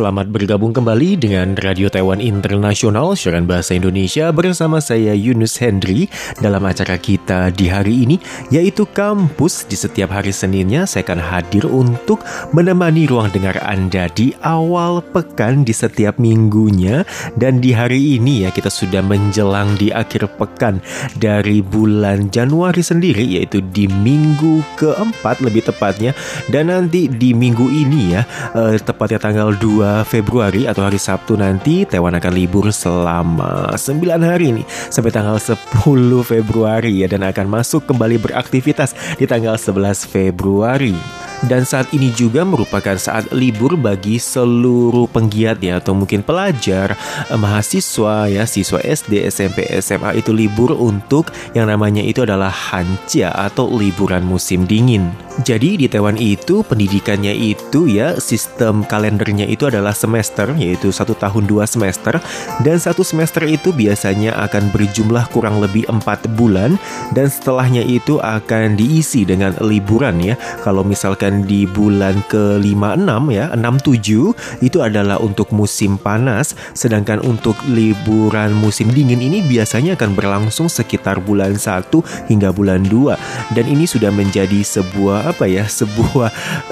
[0.00, 6.08] Selamat bergabung kembali dengan Radio Taiwan Internasional Siaran Bahasa Indonesia bersama saya Yunus Hendri
[6.40, 8.16] dalam acara kita di hari ini
[8.48, 9.68] yaitu kampus.
[9.68, 12.24] Di setiap hari Seninnya saya akan hadir untuk
[12.56, 17.04] menemani ruang dengar Anda di awal pekan di setiap minggunya.
[17.36, 20.80] Dan di hari ini ya kita sudah menjelang di akhir pekan
[21.20, 26.16] dari bulan Januari sendiri yaitu di minggu keempat lebih tepatnya.
[26.48, 28.24] Dan nanti di minggu ini ya
[28.56, 34.54] eh, tepatnya tanggal 2 Februari atau hari Sabtu nanti Taiwan akan libur selama 9 hari
[34.54, 35.56] ini sampai tanggal 10
[36.26, 41.29] Februari ya dan akan masuk kembali beraktivitas di tanggal 11 Februari.
[41.46, 46.92] Dan saat ini juga merupakan saat libur bagi seluruh penggiat ya atau mungkin pelajar,
[47.28, 53.32] eh, mahasiswa ya, siswa SD, SMP, SMA itu libur untuk yang namanya itu adalah Hancia
[53.32, 55.08] atau liburan musim dingin.
[55.46, 61.46] Jadi di Taiwan itu pendidikannya itu ya sistem kalendernya itu adalah semester yaitu satu tahun
[61.46, 62.18] dua semester
[62.66, 66.76] dan satu semester itu biasanya akan berjumlah kurang lebih empat bulan
[67.14, 70.34] dan setelahnya itu akan diisi dengan liburan ya.
[70.66, 76.58] Kalau misalkan di bulan ke-5 6 ya, 6 7 itu adalah untuk musim panas.
[76.74, 81.92] Sedangkan untuk liburan musim dingin ini biasanya akan berlangsung sekitar bulan 1
[82.30, 86.28] hingga bulan 2 dan ini sudah menjadi sebuah apa ya sebuah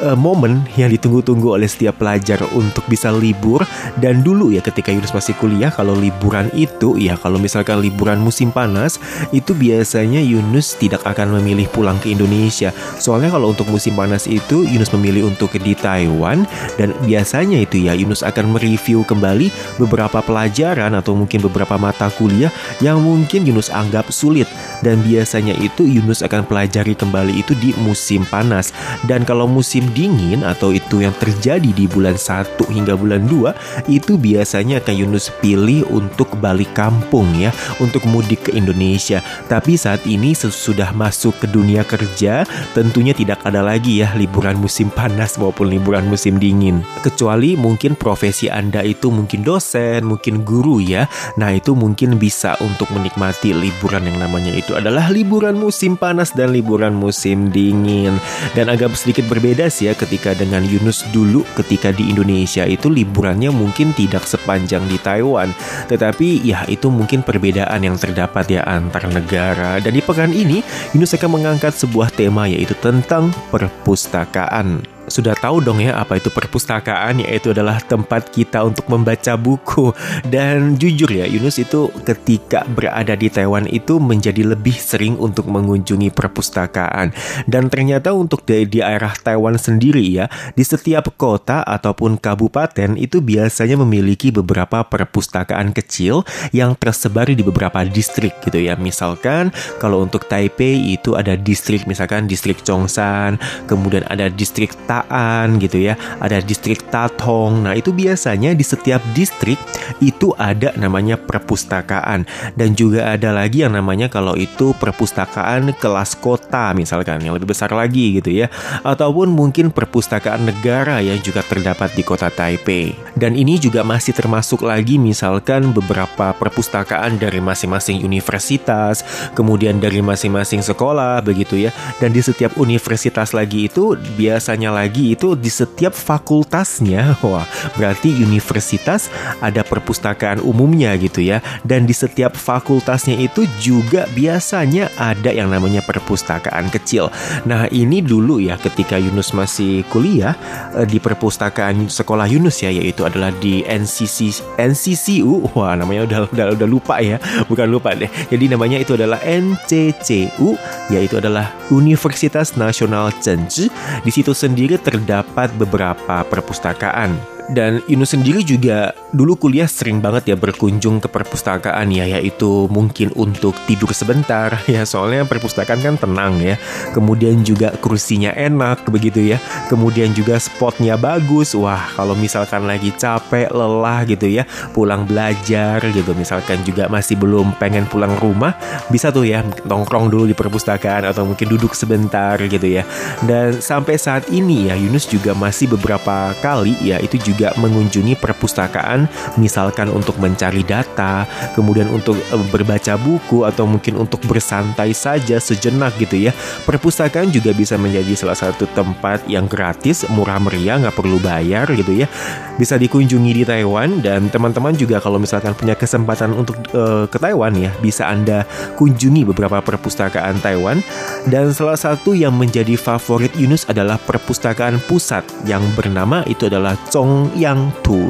[0.08, 3.62] uh, momen yang ditunggu-tunggu oleh setiap pelajar untuk bisa libur.
[3.98, 8.48] Dan dulu ya ketika Yunus masih kuliah kalau liburan itu ya kalau misalkan liburan musim
[8.48, 8.96] panas
[9.36, 12.72] itu biasanya Yunus tidak akan memilih pulang ke Indonesia.
[12.96, 17.92] Soalnya kalau untuk musim panas itu Yunus memilih untuk di Taiwan dan biasanya itu ya
[17.96, 24.08] Yunus akan mereview kembali beberapa pelajaran atau mungkin beberapa mata kuliah yang mungkin Yunus anggap
[24.14, 24.46] sulit
[24.80, 28.70] dan biasanya itu Yunus akan pelajari kembali itu di musim panas.
[29.06, 34.14] Dan kalau musim dingin atau itu yang terjadi di bulan 1 hingga bulan 2 itu
[34.18, 37.50] biasanya akan Yunus pilih untuk balik kampung ya,
[37.82, 39.24] untuk mudik ke Indonesia.
[39.50, 42.46] Tapi saat ini sesudah masuk ke dunia kerja,
[42.76, 46.86] tentunya tidak ada lagi ya liburan musim panas maupun liburan musim dingin.
[47.02, 51.10] Kecuali mungkin profesi Anda itu mungkin dosen, mungkin guru ya.
[51.34, 56.54] Nah, itu mungkin bisa untuk menikmati liburan yang namanya itu adalah liburan musim panas dan
[56.54, 58.14] liburan musim dingin.
[58.54, 63.50] Dan agak sedikit berbeda sih ya ketika dengan Yunus dulu ketika di Indonesia itu liburannya
[63.50, 65.50] mungkin tidak sepanjang di Taiwan.
[65.90, 69.82] Tetapi ya itu mungkin perbedaan yang terdapat ya antar negara.
[69.82, 70.62] Dan di pekan ini
[70.94, 76.28] Yunus akan mengangkat sebuah tema yaitu tentang perpustakaan kecelakaan sudah tahu dong ya apa itu
[76.32, 79.92] perpustakaan yaitu adalah tempat kita untuk membaca buku.
[80.28, 86.12] Dan jujur ya Yunus itu ketika berada di Taiwan itu menjadi lebih sering untuk mengunjungi
[86.12, 87.12] perpustakaan.
[87.48, 93.80] Dan ternyata untuk di daerah Taiwan sendiri ya di setiap kota ataupun kabupaten itu biasanya
[93.80, 96.22] memiliki beberapa perpustakaan kecil
[96.54, 98.78] yang tersebar di beberapa distrik gitu ya.
[98.78, 99.50] Misalkan
[99.82, 105.78] kalau untuk Taipei itu ada distrik misalkan distrik Chongsan kemudian ada distrik Ta perpustakaan gitu
[105.78, 105.94] ya.
[106.18, 107.62] Ada distrik Tatong.
[107.66, 109.58] Nah, itu biasanya di setiap distrik
[110.02, 112.26] itu ada namanya perpustakaan
[112.56, 117.70] dan juga ada lagi yang namanya kalau itu perpustakaan kelas kota misalkan yang lebih besar
[117.70, 118.46] lagi gitu ya.
[118.82, 122.96] Ataupun mungkin perpustakaan negara yang juga terdapat di kota Taipei.
[123.14, 129.02] Dan ini juga masih termasuk lagi misalkan beberapa perpustakaan dari masing-masing universitas,
[129.34, 131.70] kemudian dari masing-masing sekolah begitu ya.
[131.98, 137.44] Dan di setiap universitas lagi itu biasanya lagi lagi itu di setiap fakultasnya, wah
[137.76, 139.12] berarti universitas
[139.44, 141.44] ada perpustakaan umumnya gitu ya.
[141.60, 147.12] Dan di setiap fakultasnya itu juga biasanya ada yang namanya perpustakaan kecil.
[147.44, 150.32] Nah ini dulu ya ketika Yunus masih kuliah
[150.72, 156.46] eh, di perpustakaan sekolah Yunus ya, yaitu adalah di NCC NCCU, wah namanya udah udah
[156.56, 158.08] udah lupa ya, bukan lupa deh.
[158.32, 160.56] Jadi namanya itu adalah NCCU,
[160.88, 163.68] yaitu adalah Universitas Nasional Zhengzhi.
[164.00, 170.36] Di situ sendiri terdapat beberapa perpustakaan dan Yunus sendiri juga dulu kuliah sering banget ya
[170.36, 174.84] berkunjung ke perpustakaan ya yaitu mungkin untuk tidur sebentar ya.
[174.84, 176.60] Soalnya perpustakaan kan tenang ya.
[176.92, 179.40] Kemudian juga kursinya enak begitu ya.
[179.72, 181.56] Kemudian juga spotnya bagus.
[181.56, 184.44] Wah kalau misalkan lagi capek lelah gitu ya.
[184.76, 186.12] Pulang belajar gitu.
[186.12, 188.52] Misalkan juga masih belum pengen pulang rumah
[188.92, 192.84] bisa tuh ya nongkrong dulu di perpustakaan atau mungkin duduk sebentar gitu ya.
[193.24, 198.18] Dan sampai saat ini ya Yunus juga masih beberapa kali ya itu juga juga mengunjungi
[198.18, 199.06] perpustakaan
[199.38, 201.22] misalkan untuk mencari data,
[201.54, 206.34] kemudian untuk uh, berbaca buku atau mungkin untuk bersantai saja sejenak gitu ya.
[206.66, 211.94] Perpustakaan juga bisa menjadi salah satu tempat yang gratis, murah meriah, nggak perlu bayar gitu
[211.94, 212.10] ya.
[212.58, 217.54] Bisa dikunjungi di Taiwan dan teman-teman juga kalau misalkan punya kesempatan untuk uh, ke Taiwan
[217.54, 218.42] ya, bisa Anda
[218.74, 220.82] kunjungi beberapa perpustakaan Taiwan
[221.30, 226.74] dan salah satu yang menjadi favorit Yunus adalah perpustakaan pusat yang bernama itu adalah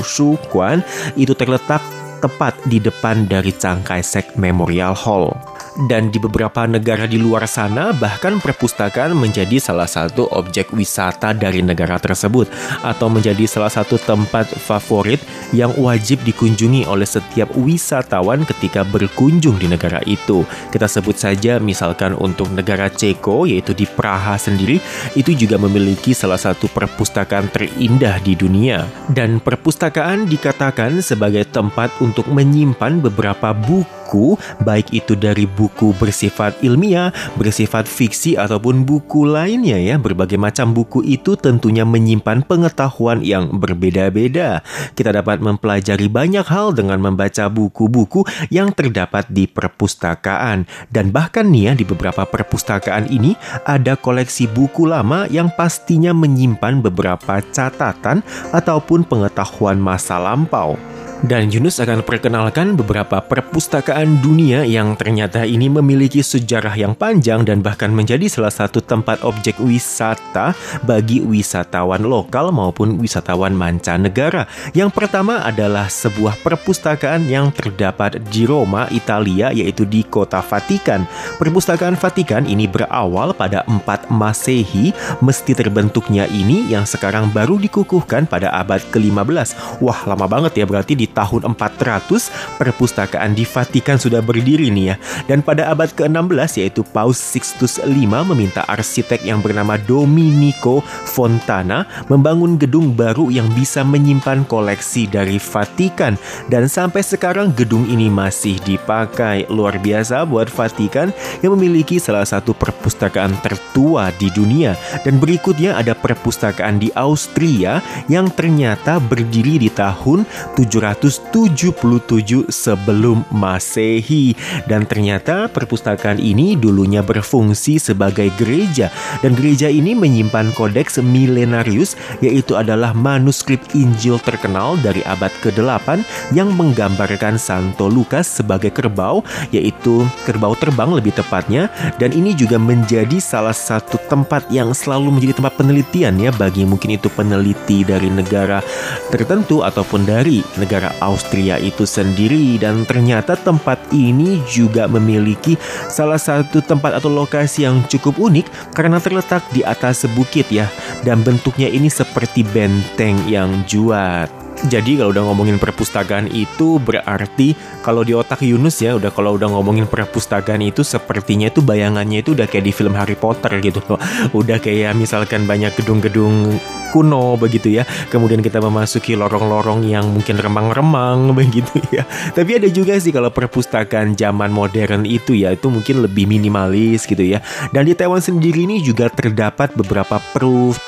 [0.05, 0.85] Shu Guan.
[1.19, 1.81] Itu terletak
[2.19, 5.58] tepat di depan dari Cangkai Sek Memorial Hall.
[5.79, 11.63] Dan di beberapa negara di luar sana, bahkan perpustakaan menjadi salah satu objek wisata dari
[11.63, 12.51] negara tersebut,
[12.83, 15.23] atau menjadi salah satu tempat favorit
[15.55, 20.43] yang wajib dikunjungi oleh setiap wisatawan ketika berkunjung di negara itu.
[20.75, 24.83] Kita sebut saja, misalkan untuk negara Ceko, yaitu di Praha sendiri,
[25.15, 28.83] itu juga memiliki salah satu perpustakaan terindah di dunia.
[29.07, 33.98] Dan perpustakaan dikatakan sebagai tempat untuk menyimpan beberapa buku,
[34.65, 39.95] baik itu dari buku buku bersifat ilmiah, bersifat fiksi ataupun buku lainnya ya.
[39.95, 44.67] Berbagai macam buku itu tentunya menyimpan pengetahuan yang berbeda-beda.
[44.99, 50.67] Kita dapat mempelajari banyak hal dengan membaca buku-buku yang terdapat di perpustakaan.
[50.91, 56.83] Dan bahkan nih ya di beberapa perpustakaan ini ada koleksi buku lama yang pastinya menyimpan
[56.83, 60.75] beberapa catatan ataupun pengetahuan masa lampau.
[61.27, 67.59] Dan Yunus akan perkenalkan beberapa perpustakaan dunia yang ternyata ini memiliki sejarah yang panjang dan
[67.59, 70.55] bahkan menjadi salah satu tempat objek wisata
[70.87, 74.47] bagi wisatawan lokal maupun wisatawan mancanegara.
[74.79, 81.03] Yang pertama adalah sebuah perpustakaan yang terdapat di Roma, Italia, yaitu di kota Vatikan.
[81.43, 88.55] Perpustakaan Vatikan ini berawal pada 4 Masehi, mesti terbentuknya ini yang sekarang baru dikukuhkan pada
[88.55, 89.83] abad ke-15.
[89.83, 94.97] Wah, lama banget ya berarti di tahun 400 perpustakaan di Vatikan sudah berdiri nih ya.
[95.27, 102.57] Dan pada abad ke-16 yaitu Paus Sixtus V meminta arsitek yang bernama Domenico Fontana membangun
[102.57, 106.19] gedung baru yang bisa menyimpan koleksi dari Vatikan.
[106.49, 109.47] Dan sampai sekarang gedung ini masih dipakai.
[109.49, 111.11] Luar biasa buat Vatikan
[111.41, 114.75] yang memiliki salah satu perpustakaan tertua di dunia.
[115.07, 120.27] Dan berikutnya ada perpustakaan di Austria yang ternyata berdiri di tahun
[120.59, 124.35] 700 777 sebelum Masehi.
[124.67, 128.91] Dan ternyata perpustakaan ini dulunya berfungsi sebagai gereja.
[129.23, 136.03] Dan gereja ini menyimpan kodeks Millenarius yaitu adalah manuskrip Injil terkenal dari abad ke-8
[136.35, 139.23] yang menggambarkan Santo Lukas sebagai kerbau
[139.55, 141.71] yaitu kerbau terbang lebih tepatnya.
[141.97, 146.99] Dan ini juga menjadi salah satu tempat yang selalu menjadi tempat penelitian ya bagi mungkin
[146.99, 148.61] itu peneliti dari negara
[149.09, 155.61] tertentu ataupun dari negara negara Austria itu sendiri dan ternyata tempat ini juga memiliki
[155.93, 160.67] salah satu tempat atau lokasi yang cukup unik karena terletak di atas bukit ya
[161.05, 164.38] dan bentuknya ini seperti benteng yang juat.
[164.67, 167.55] Jadi kalau udah ngomongin perpustakaan itu berarti
[167.87, 172.35] kalau di otak Yunus ya udah kalau udah ngomongin perpustakaan itu sepertinya itu bayangannya itu
[172.35, 174.01] udah kayak di film Harry Potter gitu loh.
[174.39, 176.59] Udah kayak misalkan banyak gedung-gedung
[176.91, 177.85] kuno begitu ya.
[178.09, 182.03] Kemudian kita memasuki lorong-lorong yang mungkin remang-remang begitu ya.
[182.35, 187.23] Tapi ada juga sih kalau perpustakaan zaman modern itu ya itu mungkin lebih minimalis gitu
[187.23, 187.45] ya.
[187.71, 190.19] Dan di Taiwan sendiri ini juga terdapat beberapa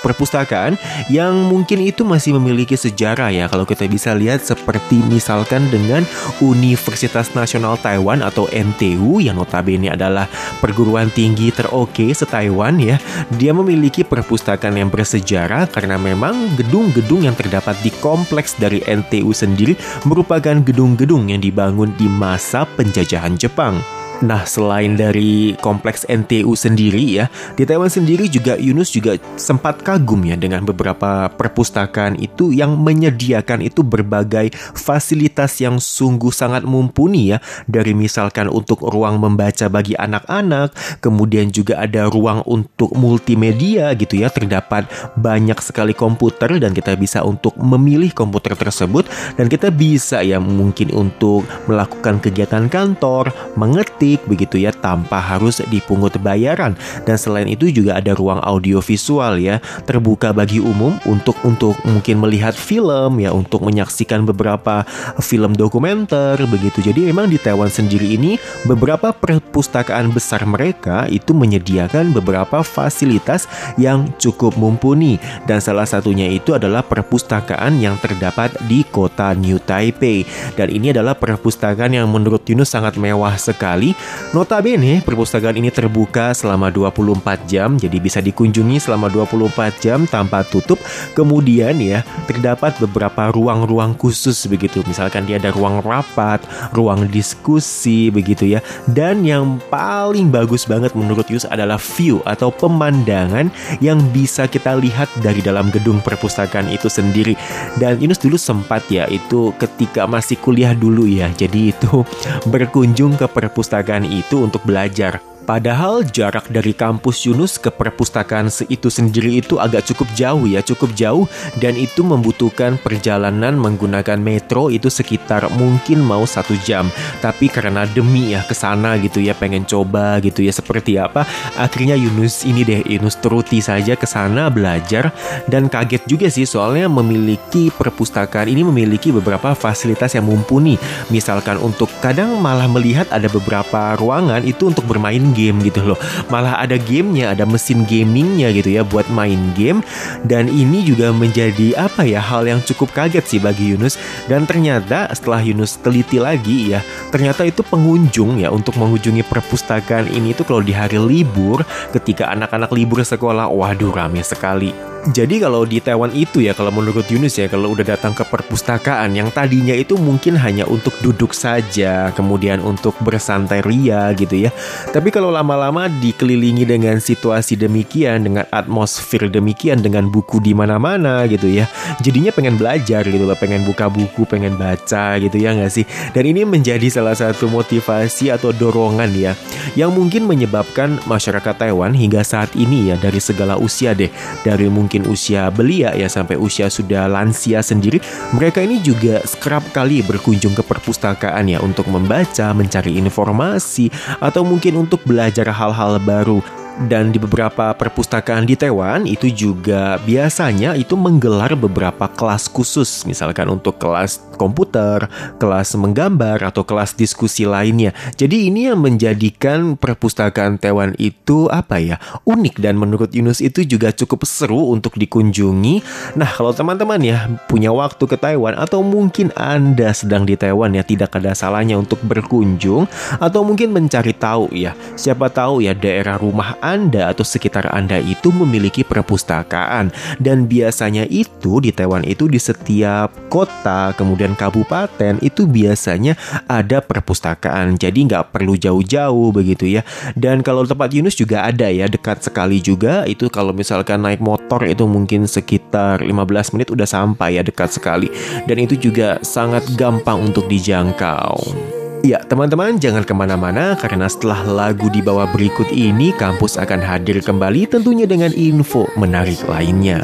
[0.02, 0.74] perpustakaan
[1.12, 3.46] yang mungkin itu masih memiliki sejarah ya.
[3.64, 6.06] Kita bisa lihat seperti misalkan dengan
[6.40, 10.26] Universitas Nasional Taiwan atau NTU yang notabene adalah
[10.58, 12.96] perguruan tinggi teroke se-Taiwan ya.
[13.36, 19.76] Dia memiliki perpustakaan yang bersejarah karena memang gedung-gedung yang terdapat di kompleks dari NTU sendiri
[20.08, 23.99] merupakan gedung-gedung yang dibangun di masa penjajahan Jepang.
[24.20, 30.28] Nah, selain dari kompleks NTU sendiri ya, di Taiwan sendiri juga Yunus juga sempat kagum
[30.28, 37.40] ya dengan beberapa perpustakaan itu yang menyediakan itu berbagai fasilitas yang sungguh sangat mumpuni ya,
[37.64, 44.28] dari misalkan untuk ruang membaca bagi anak-anak, kemudian juga ada ruang untuk multimedia gitu ya,
[44.28, 44.84] terdapat
[45.16, 49.08] banyak sekali komputer dan kita bisa untuk memilih komputer tersebut.
[49.40, 55.62] Dan kita bisa ya mungkin untuk melakukan kegiatan kantor, mengetik publik begitu ya tanpa harus
[55.70, 56.74] dipungut bayaran.
[57.06, 62.18] Dan selain itu juga ada ruang audio visual ya terbuka bagi umum untuk untuk mungkin
[62.18, 64.82] melihat film ya untuk menyaksikan beberapa
[65.20, 66.82] film dokumenter begitu.
[66.82, 74.08] Jadi memang di Taiwan sendiri ini beberapa perpustakaan besar mereka itu menyediakan beberapa fasilitas yang
[74.16, 75.20] cukup mumpuni.
[75.44, 80.24] Dan salah satunya itu adalah perpustakaan yang terdapat di kota New Taipei.
[80.56, 83.92] Dan ini adalah perpustakaan yang menurut Yunus sangat mewah sekali
[84.30, 90.78] notabene perpustakaan ini terbuka selama 24 jam jadi bisa dikunjungi selama 24 jam tanpa tutup.
[91.16, 94.80] Kemudian ya terdapat beberapa ruang-ruang khusus begitu.
[94.86, 96.40] Misalkan dia ada ruang rapat
[96.72, 98.60] ruang diskusi begitu ya.
[98.86, 103.50] Dan yang paling bagus banget menurut Yus adalah view atau pemandangan
[103.82, 107.34] yang bisa kita lihat dari dalam gedung perpustakaan itu sendiri.
[107.76, 111.26] Dan Yunus dulu sempat ya itu ketika masih kuliah dulu ya.
[111.34, 112.06] Jadi itu
[112.52, 115.18] berkunjung ke perpustakaan itu untuk belajar
[115.50, 120.94] Padahal jarak dari kampus Yunus ke perpustakaan itu sendiri itu agak cukup jauh ya, cukup
[120.94, 121.26] jauh
[121.58, 126.86] dan itu membutuhkan perjalanan menggunakan metro itu sekitar mungkin mau satu jam.
[127.18, 131.26] Tapi karena demi ya ke sana gitu ya, pengen coba gitu ya seperti apa,
[131.58, 135.10] akhirnya Yunus ini deh Yunus teruti saja ke sana belajar
[135.50, 140.78] dan kaget juga sih soalnya memiliki perpustakaan ini memiliki beberapa fasilitas yang mumpuni.
[141.10, 145.98] Misalkan untuk kadang malah melihat ada beberapa ruangan itu untuk bermain game gitu loh.
[146.28, 149.80] Malah ada gamenya, ada mesin gamingnya gitu ya buat main game.
[150.28, 153.96] Dan ini juga menjadi apa ya hal yang cukup kaget sih bagi Yunus.
[154.28, 160.36] Dan ternyata setelah Yunus teliti lagi ya, ternyata itu pengunjung ya untuk mengunjungi perpustakaan ini
[160.36, 164.89] itu kalau di hari libur ketika anak-anak libur sekolah, waduh rame sekali.
[165.00, 169.16] Jadi kalau di Taiwan itu ya kalau menurut Yunus ya kalau udah datang ke perpustakaan
[169.16, 174.52] yang tadinya itu mungkin hanya untuk duduk saja, kemudian untuk bersantai ria gitu ya.
[174.92, 181.48] Tapi kalau lama-lama dikelilingi dengan situasi demikian, dengan atmosfer demikian, dengan buku di mana-mana gitu
[181.48, 181.64] ya.
[182.04, 185.88] Jadinya pengen belajar gitu loh, pengen buka buku, pengen baca gitu ya nggak sih?
[186.12, 189.32] Dan ini menjadi salah satu motivasi atau dorongan ya
[189.80, 194.12] yang mungkin menyebabkan masyarakat Taiwan hingga saat ini ya dari segala usia deh,
[194.44, 198.02] dari mungkin mungkin usia belia ya sampai usia sudah lansia sendiri,
[198.34, 203.86] mereka ini juga kerap kali berkunjung ke perpustakaan ya untuk membaca, mencari informasi,
[204.18, 206.59] atau mungkin untuk belajar hal-hal baru.
[206.80, 213.52] Dan di beberapa perpustakaan di Taiwan itu juga biasanya itu menggelar beberapa kelas khusus, misalkan
[213.52, 215.04] untuk kelas komputer,
[215.36, 217.92] kelas menggambar, atau kelas diskusi lainnya.
[218.16, 223.92] Jadi ini yang menjadikan perpustakaan Taiwan itu apa ya, unik dan menurut Yunus itu juga
[223.92, 225.84] cukup seru untuk dikunjungi.
[226.16, 230.80] Nah kalau teman-teman ya punya waktu ke Taiwan atau mungkin Anda sedang di Taiwan ya
[230.80, 232.88] tidak ada salahnya untuk berkunjung
[233.20, 238.30] atau mungkin mencari tahu ya, siapa tahu ya daerah rumah anda atau sekitar Anda itu
[238.30, 239.92] memiliki perpustakaan.
[240.20, 246.14] Dan biasanya itu di Taiwan itu di setiap kota kemudian kabupaten itu biasanya
[246.46, 247.80] ada perpustakaan.
[247.80, 249.82] Jadi nggak perlu jauh-jauh begitu ya.
[250.14, 253.04] Dan kalau tempat Yunus juga ada ya dekat sekali juga.
[253.08, 258.12] Itu kalau misalkan naik motor itu mungkin sekitar 15 menit udah sampai ya dekat sekali.
[258.44, 261.79] Dan itu juga sangat gampang untuk dijangkau.
[262.00, 267.20] Ya, teman-teman jangan ke mana-mana karena setelah lagu di bawah berikut ini, kampus akan hadir
[267.20, 270.00] kembali tentunya dengan info menarik lainnya.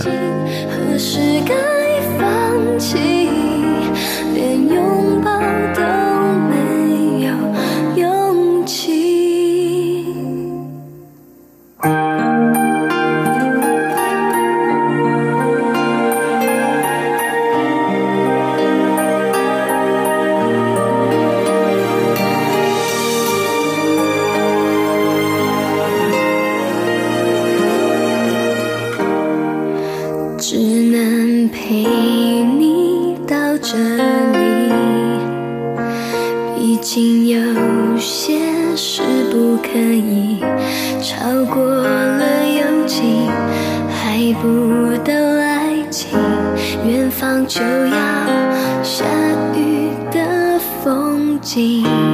[36.76, 38.38] 已经有些
[38.76, 39.00] 事
[39.32, 40.40] 不可以
[41.00, 43.26] 超过了友情
[43.88, 46.18] 还不到爱情
[46.84, 49.06] 远方就要下
[49.54, 52.05] 雨的风景。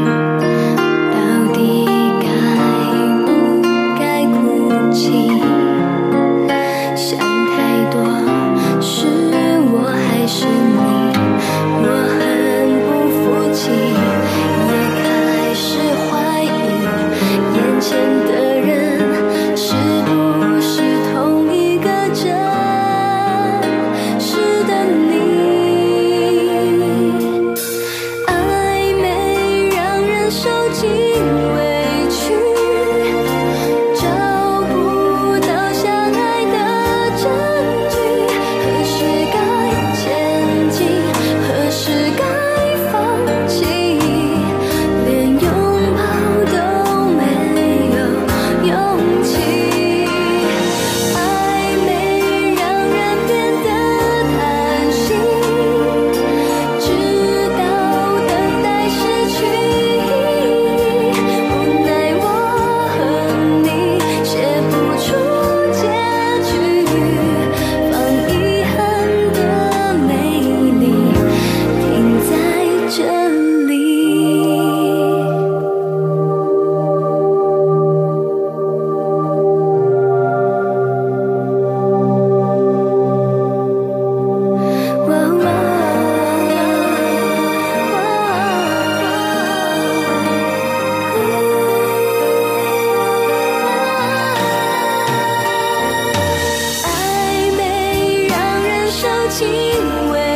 [99.32, 99.48] 亲
[100.10, 100.31] 吻。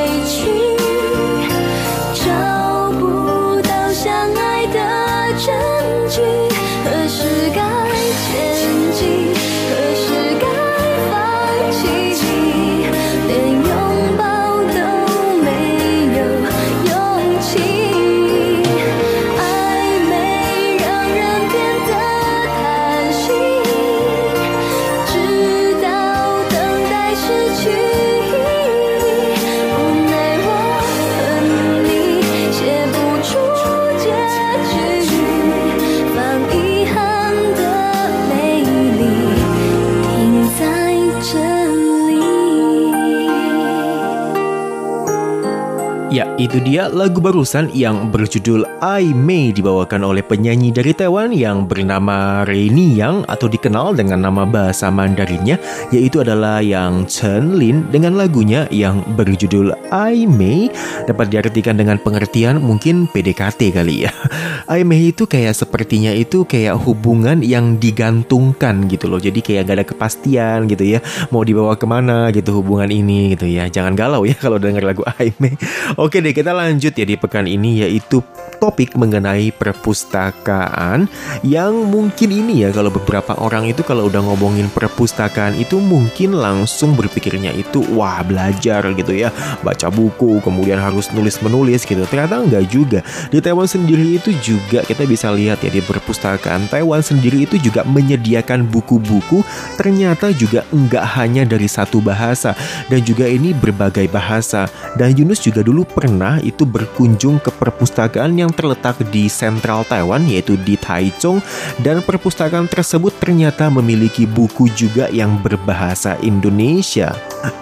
[46.37, 52.45] Itu dia lagu barusan yang berjudul I May dibawakan oleh penyanyi dari Taiwan yang bernama
[52.45, 55.57] Reini Yang atau dikenal dengan nama bahasa Mandarinnya
[55.97, 60.69] yaitu adalah yang Chen Lin dengan lagunya yang berjudul I May
[61.09, 64.13] dapat diartikan dengan pengertian mungkin PDKT kali ya.
[64.77, 69.25] I May itu kayak sepertinya itu kayak hubungan yang digantungkan gitu loh.
[69.25, 71.01] Jadi kayak gak ada kepastian gitu ya.
[71.33, 73.73] Mau dibawa ke mana gitu hubungan ini gitu ya.
[73.73, 75.57] Jangan galau ya kalau denger lagu I May.
[75.97, 78.19] Oke deh kita lanjut ya di pekan ini yaitu
[78.57, 81.07] topik mengenai perpustakaan
[81.45, 86.97] yang mungkin ini ya kalau beberapa orang itu kalau udah ngomongin perpustakaan itu mungkin langsung
[86.97, 89.31] berpikirnya itu wah belajar gitu ya.
[89.61, 92.03] Baca buku kemudian harus nulis menulis gitu.
[92.09, 93.01] Ternyata enggak juga.
[93.29, 97.85] Di Taiwan sendiri itu juga kita bisa lihat ya di perpustakaan Taiwan sendiri itu juga
[97.85, 99.45] menyediakan buku-buku.
[99.77, 102.57] Ternyata juga enggak hanya dari satu bahasa.
[102.89, 104.67] Dan juga ini berbagai bahasa.
[104.97, 110.57] Dan Yunus juga dulu pernah itu berkunjung ke perpustakaan yang terletak di sentral Taiwan yaitu
[110.57, 111.45] di Taichung
[111.85, 117.13] dan perpustakaan tersebut ternyata memiliki buku juga yang berbahasa Indonesia.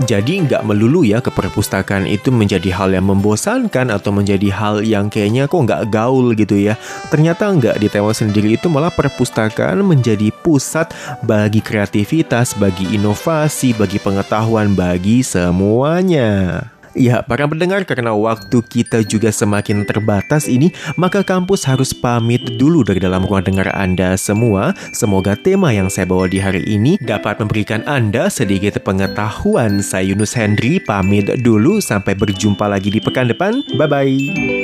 [0.08, 5.12] Jadi nggak melulu ya ke perpustakaan itu menjadi hal yang membosankan atau menjadi hal yang
[5.12, 6.74] kayaknya kok nggak gaul gitu ya.
[7.12, 14.00] Ternyata nggak di Taiwan sendiri itu malah perpustakaan menjadi pusat bagi kreativitas, bagi inovasi, bagi
[14.00, 16.73] pengetahuan, bagi semuanya.
[16.94, 22.86] Ya, para pendengar, karena waktu kita juga semakin terbatas ini, maka kampus harus pamit dulu
[22.86, 24.72] dari dalam ruang dengar Anda semua.
[24.94, 29.82] Semoga tema yang saya bawa di hari ini dapat memberikan Anda sedikit pengetahuan.
[29.82, 31.82] Saya Yunus Hendri, pamit dulu.
[31.82, 33.66] Sampai berjumpa lagi di pekan depan.
[33.74, 34.63] Bye-bye.